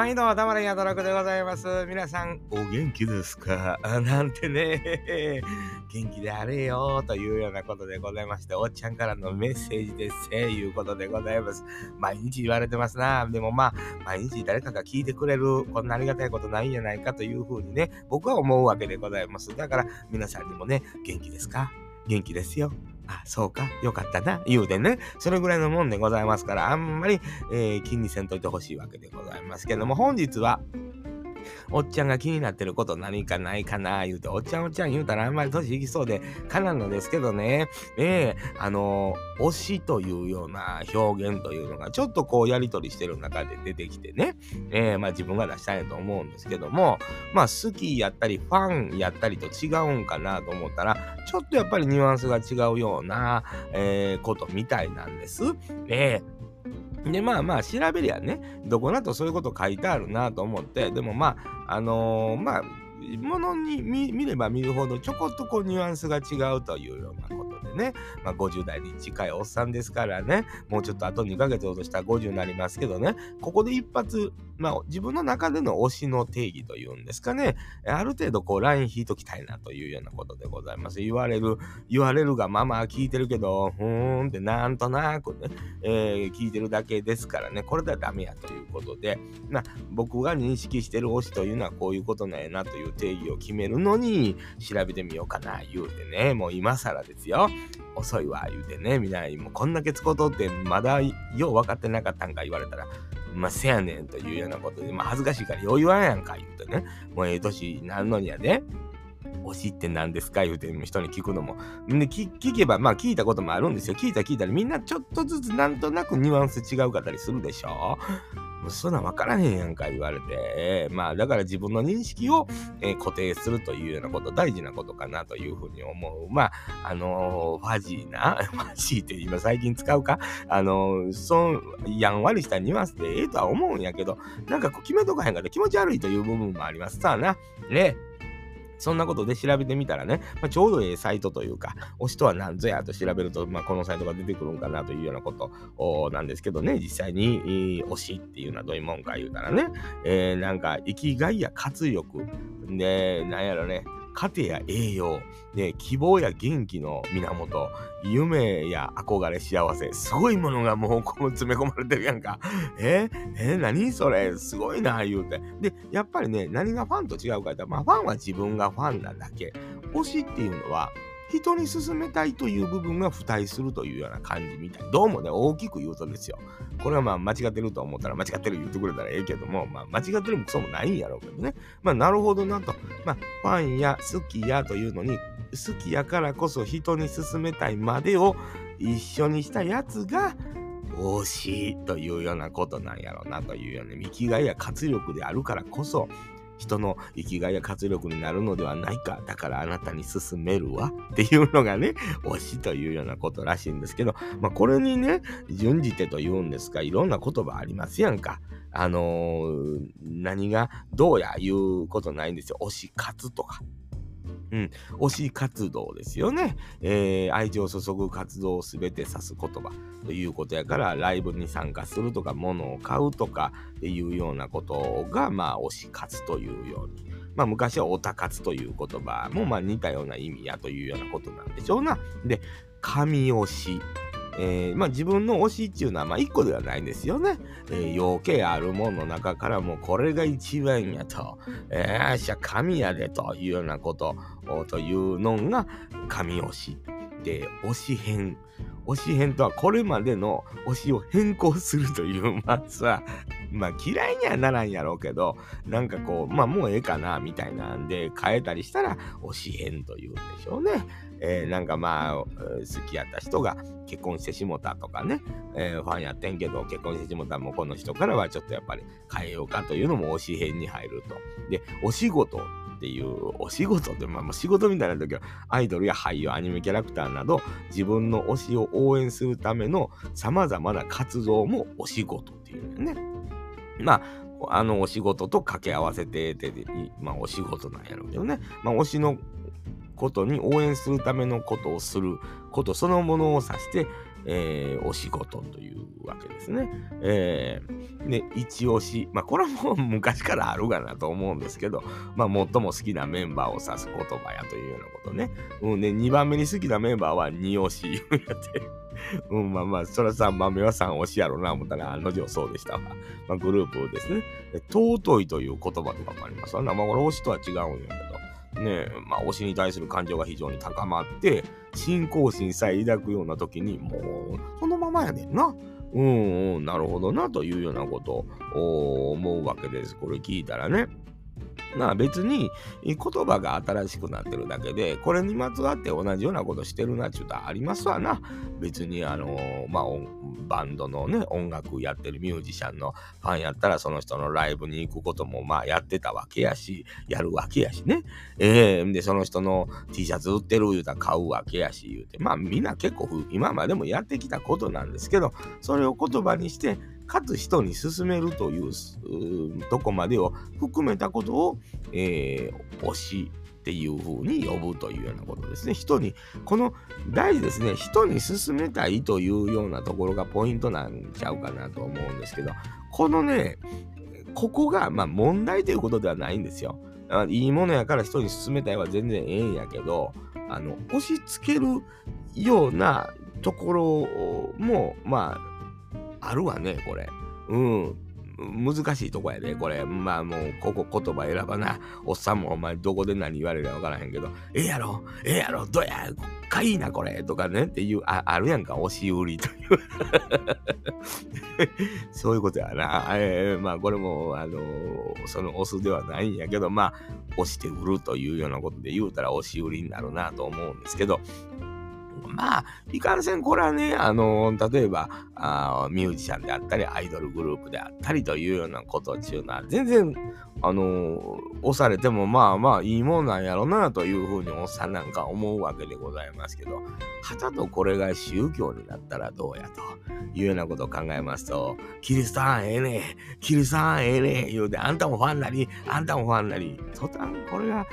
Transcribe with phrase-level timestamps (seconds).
[0.00, 1.84] 毎度、たまらやどろくでございます。
[1.86, 3.78] 皆さん、お元気ですか？
[4.00, 5.42] なんてね、
[5.92, 11.62] 元気であれよというようなことでございまして、おっちゃんからのメッセージですせ、いうことでございます。
[11.98, 13.28] 毎日言われてますな。
[13.30, 13.74] でもまあ、
[14.06, 19.54] 毎日誰かが聞いてくれる、こんなありがたいことないんじゃないかというふうにね、僕は思うわけでございます。
[19.54, 21.70] だから、皆さんにもね、元気ですか？
[22.06, 22.72] 元気ですよ。
[23.30, 27.20] そうか、よかったな、言うてね、それぐらいのもんでございますから、あんまり、
[27.52, 30.58] えー、気にせんといてほしいわけでございますけども、本日は、
[31.70, 34.06] おっちゃんが気になってること何かないかな？
[34.06, 44.36] 言うて、おっちゃんおっちゃん言うたらあんまり年いきそうで、かなんのですけどね、ええ、あの、推しというような表現というのが、ちょっとこうやりとりしてる中で出てきてね、
[44.70, 46.98] ええ、まあ自分が出したいと思うんですけども、
[47.34, 50.96] まあ好きやったり、ファンやったりと違うんかなと思ったら、
[51.30, 55.44] ちょっとやっぱりニュアンスが違うような、えー、ことみたいなんです。
[55.88, 56.39] ええ
[57.04, 62.62] で、まあまあ、調べりゃね、どこなとそういうこと書いてあるなと思って、でもまあ、あのー、まあ、
[63.18, 81.00] ものに見れば見るほどちょこっとこうニュアンスが違うというようなことでね、まあ、50代に近いおっさんですからね、もうちょっとあと2ヶ月ほどしたら50になりますけどね、ここで一発、まあ、自分の中での推しの定義というんですかね、ある程度こうライン引いときたいなというようなことでございます。
[81.00, 81.56] 言われる、
[81.88, 85.48] 言われるがまま聞いてるけど、ふーんってなんとなくね、
[85.82, 97.48] えー、聞いてるだけですからね、これではダメやということで、まあ、僕が認識してる推しというのはこういうことなんやなという定義を決めるのに調べてみようかな言うてね、もう今更ですよ。
[97.96, 101.12] 遅いわ言うてね、みんなもうこんだけ使うとってまだよ
[101.48, 102.86] う分かってなかったんか言われたら、
[103.34, 108.62] まあ、せやねんというようなことで、まあ、恥ずかしいからよう言わんやんか言うてね、もうええ年になるのにやで、
[109.44, 111.56] 推しって何ですか言うて人に聞くのも。
[111.88, 113.94] で聞、聞けば、まあ聞いたこともあるんですよ。
[113.94, 117.98] 聞いた聞いたらみんなちょっとずつなんとなくニュアンス違うかったりするでしょ
[118.60, 122.46] もうそんなん分からへんやんか言われて、まあだから自分の認識を、
[122.80, 126.32] えー、固定するというようなこと大事なことかなというふうに思う。
[126.32, 126.52] まあ、
[126.84, 130.18] あのー、ファジーな、 ファジーって今最近使うか？
[130.48, 137.36] あのー、そん、やんわりしたニュアンスでええとは思うんやけど、なんかこう決めとかへんから気持ち悪いという部分もありますさあな。
[137.70, 137.96] ね。
[138.80, 149.68] そんなことで調べてみたらね、まあ、ちょうどええサイトというか、推しとは何ぞやと調べると、まあ、このサイトが出てくるんかなというようなことなんですけどね、実際に、推しっていうのはどういうもんか言うたらね、
[150.04, 152.26] えー、なんか生きがいや活力、
[152.66, 153.84] で、なんやろね、
[154.14, 155.20] 糧や栄養、
[155.54, 157.70] ね、希望や元気の源、
[158.04, 162.38] 夢や憧れ、幸せ、すごいものがもうこう詰め込まれてるやんか。
[162.78, 163.08] え？
[163.36, 163.56] え？
[163.56, 164.36] 何それ？
[164.36, 165.40] すごいな、言うて。
[165.60, 169.52] で、やっぱりね、何がファンと違うかってまあファンは自分がファンなだけ。
[169.92, 170.90] 推しっていうのは、
[171.30, 174.90] 人に勧めたいという部分が付帯するというような感じみたい。
[174.90, 176.38] どうもね、大きく言うとですよ。
[176.82, 181.54] これはまあ間違ってると思ったら間違ってる言ってくれたらええけども、まあ間違ってるもクソもないんやろうけどね。
[181.82, 182.74] まあなるほどなと。
[183.04, 185.16] まあファンや好きやというのに、
[185.52, 188.34] 好きやからこそ人に勧めたいまでを
[188.78, 190.34] 一緒にしたやつが、
[190.96, 196.08] 推しいというようなことなんやろうなというような見きがいや活力であるからこそ
[196.60, 199.20] 人の生きがいや活力になるのではないか。
[199.26, 200.92] だからあなたに進めるわ。
[201.12, 208.40] っていうのがね、推しというようなことらしいんですけど、まあこれにね、準じてというんですか、いろんな言葉ありますやんか。
[208.72, 212.58] あのー、何がどうや言うことないんですよ。
[212.60, 213.62] 推し活とか。
[214.52, 216.56] うん、推し活動ですよね。
[216.80, 219.72] えー、愛情を注ぐ活動を全て指す言葉
[220.04, 227.10] ということやから、ライブに参加するとか、物を買うとかっていうようなことが、まあ、推し活というように。
[227.36, 231.98] まあ、昔はオタ活という言葉も、まあ、似たような意味やというようなことなんでしょうな。
[232.24, 232.40] で、
[232.80, 233.80] 神推し。
[234.42, 237.38] えー、まあ、自分の推しっていうのはまあ1個ではないんですよね。
[237.70, 244.16] えー、余計あるものの中からもこれが一番やと、えー、しゃ神やでというようなこと
[244.68, 245.66] というのが
[246.08, 246.78] 神推し。
[247.22, 248.38] で、推し編。
[248.86, 253.02] 推し編とはこれまでの推しを変更するという、まあさ、
[253.50, 255.36] まあ嫌いにはならんやろうけど、
[255.66, 260.84] なんかこう、まあもうええかな、みたいなんで変えたりしたら推し編というんでしょうね。
[261.20, 262.26] えー、なんかまあ、好
[262.88, 263.56] きやった人が
[263.86, 265.20] 結婚してしもたとかね、
[265.54, 271.16] えー、ファンやってんけど、結婚してしもたもこの人からはちょっとやっぱり変えようかというのも推し編に入ると。
[271.50, 275.20] で、お仕事っていう、お仕事って、まあ、仕事みたいな時は、
[275.50, 282.94] アイドルや俳優、アニメキャラクターなど、自分の推しを応援するための様々な活動もお仕事っていうね。
[283.82, 284.02] ま
[284.48, 286.52] あ、あのお仕事と掛け合わせてて、
[287.00, 288.40] まあお仕事なんやろうけどね。
[288.62, 289.18] まあ推しの
[289.96, 292.18] ことに応援するためのことをする
[292.52, 293.86] ことそのものを指して
[294.26, 296.68] えー、お仕事というわけですね。
[297.02, 299.08] えー、で、一押し。
[299.12, 301.82] まあ、これはもう昔からあるがなと思うんですけど、
[302.16, 305.30] まあ、最も好きなメンバーを指す言葉やというようなことね。
[305.62, 308.79] うん、で、2番目に好きなメンバーは二押し言うやって。
[309.30, 312.80] うん、まあまあ、それは3番目は3押しやろうな、思ったら、案の定そうでしたわ。
[313.28, 314.22] まあ、グループですね。
[314.70, 316.74] 尊いという言葉とかもありますわな。
[316.74, 318.62] まあ、これ推しとは違うんやけど。
[318.62, 321.44] ねまあ、推しに対する感情が非常に高まって、
[321.74, 325.54] 信仰心さえ抱くような時に、もう、そのままやねんな。
[325.92, 329.96] うん、うん、なるほどな、というようなことを思うわけです。
[329.96, 330.88] これ聞いたらね。
[331.76, 332.50] まあ別に
[332.82, 338.20] 言葉が新しくなってるだけで、これにまつわって同じようなことしてるなっちゅうとありますわな。
[338.60, 339.38] 別にあの
[339.68, 339.84] まあ
[340.48, 348.02] バンドのね、音楽やってるミュージシャンのファンやったらその人のライブに行くこともまあやってたわけやし、やるわけやしね。
[348.38, 356.78] えー、で、その人の T シャツ売ってる言うたら買うわけやし言うて、まあみんな結構今までもやってきたことなんですけど、それを言葉にして
[357.10, 358.70] かつ人に勧めるという
[359.68, 361.58] とこまでを含めたことを、
[361.92, 365.74] えー、推しっていう風に呼ぶというようなことですね。
[365.74, 366.14] 人に、
[366.44, 366.72] この
[367.08, 372.52] 大事ですね、人に勧めたいというようなところがポイントなんちゃうかなと思うんですけど、
[372.92, 373.58] このね、
[374.34, 376.78] ここが、まあ問題ということではないんですよ。
[377.28, 380.12] いいものやから人に勧めたいは全然ええんやけど、
[380.48, 381.82] あの、押し付ける
[382.36, 383.12] ような
[383.42, 385.49] ところも、まあ、
[386.20, 387.08] あるわね、これ。
[387.48, 387.96] うん。
[388.42, 389.84] 難しいとこやで、これ。
[389.84, 391.78] まあもう、ここ言葉選ばな。
[392.06, 395.04] おっさんもお前どこで何言われるかわからへんけど、ええやろ？
[395.24, 395.66] ええやろ？
[395.66, 396.08] どや？
[396.48, 399.78] かいいな、これとかねっていう、ああるやんか、押し売りという。
[402.12, 403.04] そういうことやな。
[403.12, 406.94] えー、まあこれも、あのー、その押すではないんやけど、まあ、
[407.36, 411.20] 押して売るというようなことで言うたら押し売りになるなと思うんですけど、
[412.28, 420.14] まあ、いかんせんこれはね、あの例えばあ、ミュージシャンであったり、アイドルグループであったりというようなことっていうのは、全然、
[420.62, 426.82] あの押されてもまあまあいいもんなんやろなというふうにおっさんなんか思うわけでございますけど、
[427.22, 429.80] はたとこれが宗教になったらどうやと
[430.38, 437.86] いうようなことを考えますと、キリストはええねキリストはええね言うて、あんたもファンなり、あんたもファンなり、途端これが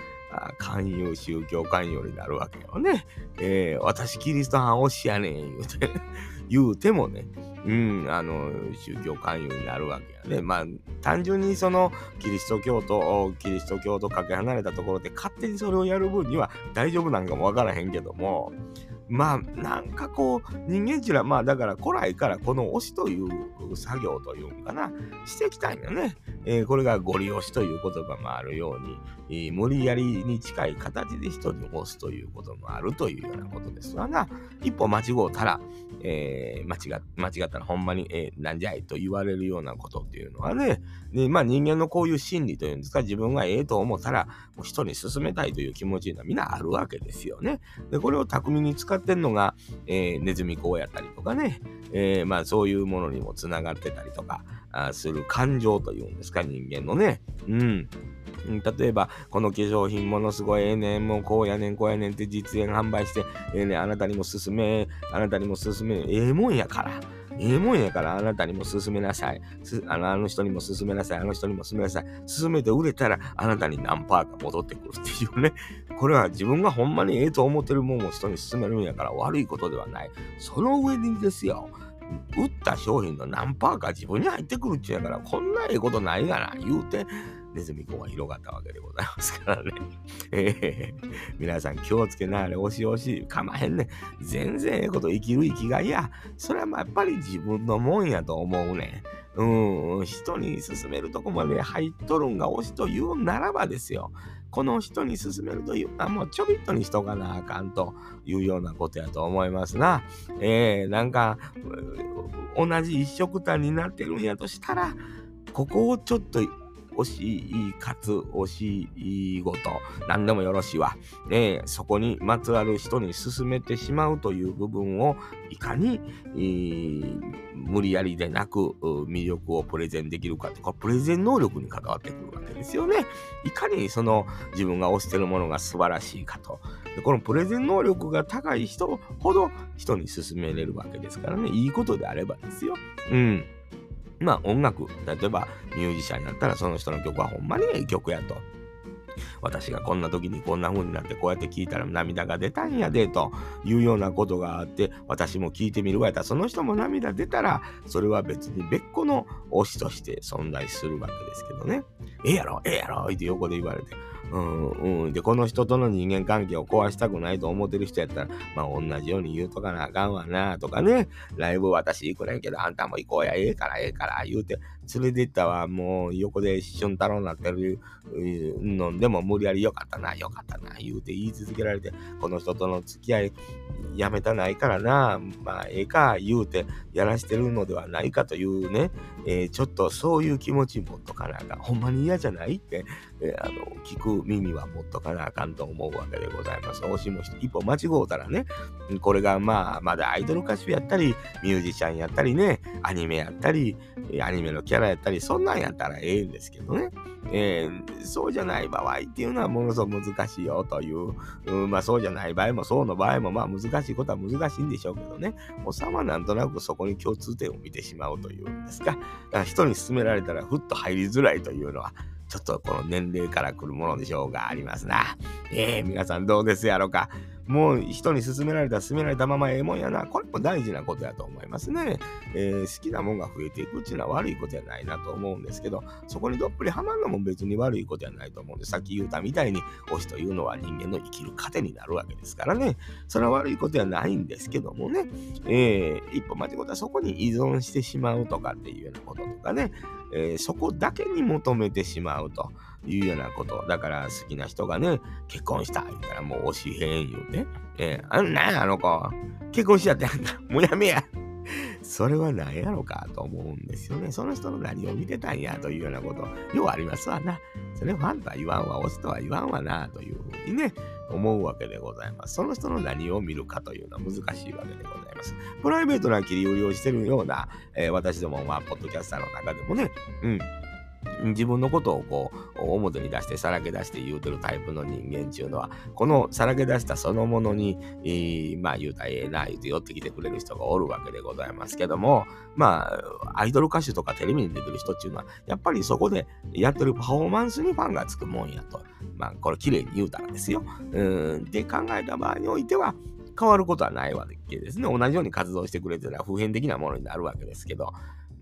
[0.57, 3.06] 勧誘、宗教勧誘になるわけよね。
[3.39, 5.89] えー、私キリスト派推しやねん、言うて
[6.50, 7.25] 言うてもね、
[7.66, 10.42] うん、あの、宗教勧誘になるわけやね。
[10.42, 10.66] まあ、
[11.01, 18.54] 単純にその、キリスト教と、キリスト教とかけ離れたところで勝手にそれをやる分には大丈夫なんかもわからへんけども、
[19.10, 23.28] まあ、なんかこう、人間ちら、まあ、だから古来からこの推しという
[23.75, 24.92] 作業というかな、
[25.25, 26.16] してきたんよね。
[26.49, 28.97] えー、これがゴリ押しという言葉もあるように、
[29.29, 34.29] えー、無理やりに近い形で人に押すということもあるというようなことですわな。
[34.63, 35.59] 一歩間違うたら、
[36.01, 44.29] えー、間違間違ったらほんまに、えー、なんじゃいと言われるようなことっていうのはね、でまあ、人間のこういう心理というんですか、自分がええと思ったら、
[44.63, 47.59] 人に勧めたいという気持ちがみんなあるわけですよね。
[47.91, 49.53] で、これを巧みに使ってんのが、
[49.85, 51.59] えー、ネズミ講やったりとかね、
[51.91, 54.43] えー、まあそういうものにもつながってたりとか
[54.77, 57.21] あする感情というんですか、人間のね。
[57.47, 57.89] うん。
[58.77, 67.00] 例えば、この化粧品ものすごいええねん、もうこうやねん、こうやねんって実演販売して、ええねん、あなたにも勧め、あなたにも勧め、ええもんやから。
[67.39, 69.41] ええもんやから、あなたにも勧めなさい。
[69.88, 71.19] あのあの人にも勧めなさい。
[71.19, 72.05] あの人にも勧めなさい。
[72.41, 75.53] 勧めて売れたら、あなたに何パーか戻ってくるっていうね。
[76.00, 80.10] これは自分がほんまにええと思ってるもんを人に勧めるんやから悪いことではない。
[80.39, 81.69] その上にですよ。
[82.37, 87.05] 売った商品の何パーか自分に入ってくるっちゅうやから、こんなええことないがな、言うて、
[87.53, 89.71] ネズミ子は広がったわけでございますからね。
[90.31, 93.89] えー、皆さん気をつけなあれ、押し押し、かまへんね
[94.21, 96.09] 全然ええこと生きる生きがいや。
[96.37, 99.03] それはまあやっぱり自分のもんやと思うね
[99.37, 104.11] うん、人に勧めるとこまで入っとるんが推しというならばですよ。
[104.51, 107.94] この人に勧めるというのはもうちょびっとにしとかなあかんと
[108.25, 110.04] いうようなことやと思いますな。
[110.39, 111.38] えー、なんか、
[112.56, 114.96] 同じ一色単になってるんやとしたら、
[115.54, 116.42] ここをちょっと
[116.98, 117.38] 惜し
[117.70, 118.89] いかつ惜し
[119.38, 119.58] いごと、
[120.08, 120.96] 何でもよろしいわ。
[121.30, 125.16] ね、そこにまつわる人に勧めてしまうという部分を
[125.50, 126.01] いかに、
[126.36, 127.22] えー、
[127.56, 128.75] 無理やりでなく
[129.08, 133.06] 魅力をプレゼンできるかとか、プレゼン能力に関わってくるわけですよね。
[133.46, 136.60] いかにその自分が推してるものが素晴らしいかと。
[136.96, 141.50] でこのプレゼン能力が高い人ほど人に勧めれるわけですからね。
[141.50, 142.75] いいことであればですよ。
[143.12, 143.46] うん。
[144.19, 148.36] まあ音楽、例えばミュージシャンになったらその人の曲はほんまにええ曲やと。
[149.41, 153.31] 私がこんな時にこんな風になってこうやって聞いたら涙が出たんやでと
[153.65, 161.83] いうようなことがあって私も聞いてみるわやったらその人も涙出たらそれは別に別個の推しとして存在するわけですけどね
[162.25, 163.88] ええやろええやろって横で言われて
[164.31, 164.69] うん
[165.05, 165.13] うん。
[165.13, 171.07] で、この人との人間関係を壊したくないと思ってる人やったら、まあ同じように言うとかなあかんわなとかね。
[171.36, 174.60] ライブ私行くねんけど、あんたも行こうや、ええからええから言うて、
[174.96, 177.79] 連れて行ったわ、もう横で俊太郎になってる
[178.13, 181.91] のでも無理やりよかったな、よかったな、言うて言い続けられて、
[182.22, 183.34] この人との付き合い
[183.96, 188.91] やめたないからな、まあええか言うてやらしてるのではないかというね、
[189.25, 191.57] えー、ちょっとそういう気持ち持っとかなあか。
[191.60, 192.86] ほんまに嫌じゃないって、
[193.21, 196.81] えー、あの、聞く耳は持っとかなあかんと思うわけでございます。
[196.81, 198.45] 推しも一歩間違うたらね、
[199.01, 203.75] これがまあ、まだアイドル歌手やったり、ミュージシャンやったりね、アニメやったり、
[204.21, 206.91] アニメのキャラやったり、そんなんやったらええんですけどね。
[207.31, 211.13] えー、そうじゃない場合っていうのはものすごく難しいよという、
[211.45, 215.33] うん、まあそうじゃない場合もそうの場合もまあ難しいことは難しいんでしょうけどね、
[215.65, 218.97] おさまなんとなくそこに共通点を見てしまうというんですか、
[219.31, 221.93] か人に勧められたらふっと入りづらいというのは、
[222.27, 225.17] ちょっとこの年齢から来るものでしょうがありますな。
[225.51, 227.10] えー、皆さんどうですやろか。
[227.48, 230.06] もう人に勧められた、勧められたままええもんやな。
[230.06, 231.98] これも大事なことやと思いますね。
[232.36, 242.77] えー、好きなもんが増えていくっていうのは悪いことやないなと思うんですけど、そこにどっぷりハマるのも別に悪いことやないと思うんで、さっき言ったみたいに、推しというのは人間の生きる糧になるわけですからね。
[243.08, 245.10] それは悪いことやないんですけどもね。
[245.46, 249.72] えー、一歩間違ったらそこに依存してしまうとかっていうようなこととかね。
[250.13, 252.51] えー、そこだけに求めてしまうと。
[252.86, 253.65] いうようなこと。
[253.67, 257.67] だから好きな人がね、結婚した言ったらもう推しへん言うて。
[257.79, 259.10] えー、あんなんあの子、
[259.51, 261.03] 結婚しちゃってあんた、もうやめや。
[261.81, 264.12] それは何やろかと思うんですよね。
[264.12, 267.39] その人の何を見てたんやというようなこと、ようありますわな。
[267.75, 270.74] それファンとは言わんわ、推しとは言わんわな、というふうにね、
[271.10, 272.36] 思うわけでございます。
[272.36, 275.36] その人の何を見るかというのは難しいわけでございます。
[275.62, 279.91] プライベートな切り売りをしてるような、えー、私ども、まあ、ポッドキャスターの中でもね、
[280.24, 280.39] うん、
[281.23, 292.87] 自分のことをこう表に出してさらけ出して言うてるタイプの人間っていうのはこのさらけ出したそのものに、えー、まあ言うたらええな言うて寄ってきてくれる人がおるわけでございますけどもま
[293.33, 298.81] あアイドル歌手とかテレビに出てる人っていうのはやっぱりそこでやってるパフォーマンスにファンがつくもんやと。
[299.17, 300.63] まあこれ綺麗に言うたらですよ。
[300.91, 301.37] うん。
[301.37, 302.95] って考えた場合においては
[303.39, 304.83] 変わることはないわけですね。
[304.83, 307.93] 同じように活動してくれてるのは普遍的なものになるわけですけど、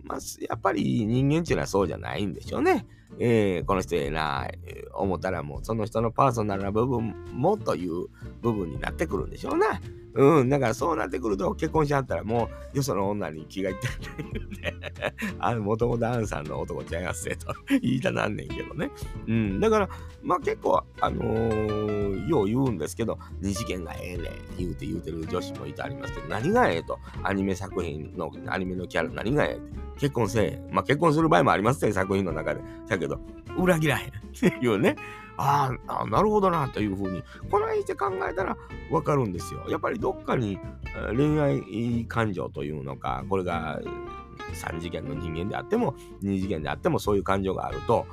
[0.05, 2.85] まあ、やっぱり人間っていうのはそうじゃないんでしょうね。
[3.19, 4.47] えー、この人ええな、
[4.93, 8.07] 思ったらもうその人のパーソナルな部分もという
[8.41, 9.79] 部分になってくるんでしょうな。
[10.15, 14.73] うん、だからそうなってくると結婚しちゃったらもうよその女に気がいって言うて、
[15.39, 18.89] あの、もともとアンさんの男ちゃいますせと言いたなんねんけどね。
[19.27, 19.89] うん、だから、
[20.23, 32.61] まあ結構、あのー、よう言うんですけど、二次元がええねん言うて言うてる女子もいてありますけど、何がええと、アニメ作品の、アニメのキャラ何がええって、結婚せえまあ結婚する場合もありますね、作品の中で。
[33.07, 34.95] だけど、裏切らへんっていうね。
[35.37, 38.57] ああ、なるほどな、というふうに、この辺して考えたら
[38.89, 39.65] わかるんですよ。
[39.67, 40.57] やっぱりどっかに
[41.15, 43.81] 恋愛感情というのか、これが
[44.53, 45.93] 3次元の人間であっても、
[46.23, 48.05] 2次元であってもそういう感情があると、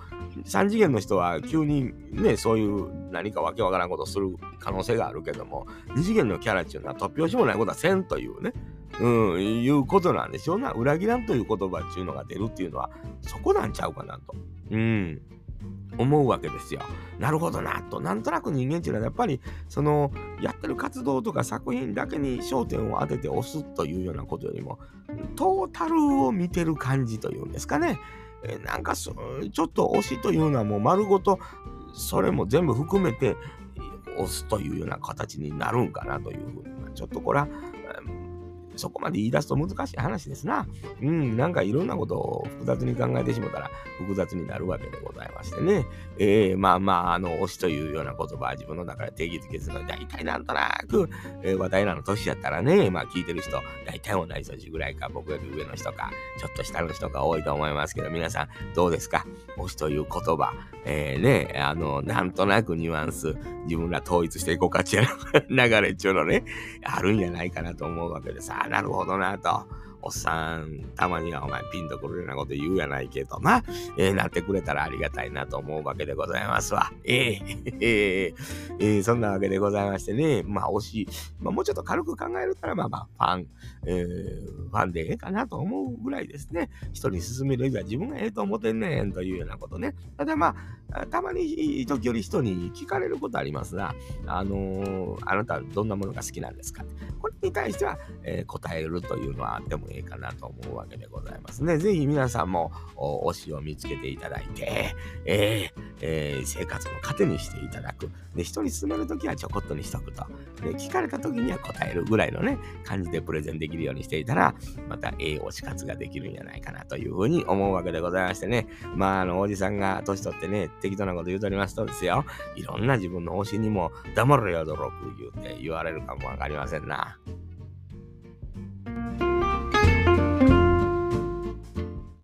[0.45, 8.53] 3次元の人は急にね、そういう何かわけわからんことをする可能性があるけども、2次元のキャラっていうのは突拍子もないことはせんというね、
[9.01, 10.73] うん、いうことなんでしょうな。
[10.73, 14.35] 裏切らんという言葉っていうのが出るっていうのは、そこなんちゃうかなと。
[14.73, 15.23] うん。
[15.99, 16.81] 思うわけですよ。
[17.19, 18.01] なるほどなと。
[18.01, 20.11] なんとなく人間っていうのはやっぱりその
[20.41, 24.79] やってる活動とか作品だけに焦点を当てて押すというようなことよりも
[25.37, 27.99] トータルを見てる感じというんですかね。
[28.45, 31.39] えなんかちょっと推しというのはもう丸ごと
[31.95, 33.37] それも全部含めて
[34.17, 37.49] 押すというような形になるんかなというふうにちょっとこれは
[38.77, 40.67] そこまで言い出すと難しい話ですな。
[41.01, 45.87] うん、なんかいろんなことを複雑に考えてしもたら複雑になるわけでございましてね。
[46.19, 51.09] えー、まあまあ、あの、推しというような言葉は自分の中で定義づけするので、大体なんとなく、
[51.43, 53.51] えー、話題なの年やったらね、まあ聞いてる人、
[53.87, 59.27] 大体同じ年ぐらいか、僕より上の人か、ちょっと下の人が多いと思いますけど、皆さんどうですか？
[59.57, 60.53] 推しという言葉、
[60.85, 65.07] えー、ね、あの、なんとなくニュアンス、自分ら統一していこうかっていう
[65.49, 66.45] 流れっていうのね、
[66.85, 69.67] あるんじゃないかなと思うわけでさ、なるほどなと。
[70.03, 73.63] おっさん、たまにはお前ピンとくるようなこと言うやないけどな、
[73.97, 76.91] えー、なってくれたらありがたいなと思うわけでございますわ。
[77.05, 78.35] えー、えー、
[78.81, 81.09] えー、そんなわけでございましてね、まあ推し、
[81.41, 83.47] まあもうちょっと軽く考えるたら、まあまあファン、
[83.87, 89.95] えー、ファンでええかなと思うぐらいですね、人に勧める以外自分がええと思ってんねんというようなことね。
[90.17, 90.57] ただま
[90.91, 93.95] あ、たまに時折人に聞かれることありますが、
[94.27, 96.85] あのー、あなたはどんなものが好きなんですか？
[97.21, 101.79] これに対しては、えー、答えるというのはあってもいいかなと思うわけでございますね。
[101.79, 104.95] ぜひ皆さんも推しを見つけていただいて、
[105.25, 108.11] えーえー、生活の糧にしていただく。
[108.35, 110.27] で、人に勧めるときはちょこっとにしとくと。
[110.63, 114.55] で、聞かれたときには答えるぐらいのね、感じでプレゼンできるようにしていたら、
[114.89, 118.67] またええ推し活ができるんじゃないかなというふうに思うわけでございましてね。
[118.97, 122.25] まあ、あの、おじさんが年取ってね、適当なこと言うとりますとですよ、
[122.57, 127.19] いろんな自分の推しにも黙れよ、泥く言うて言われるかもわかりませんな。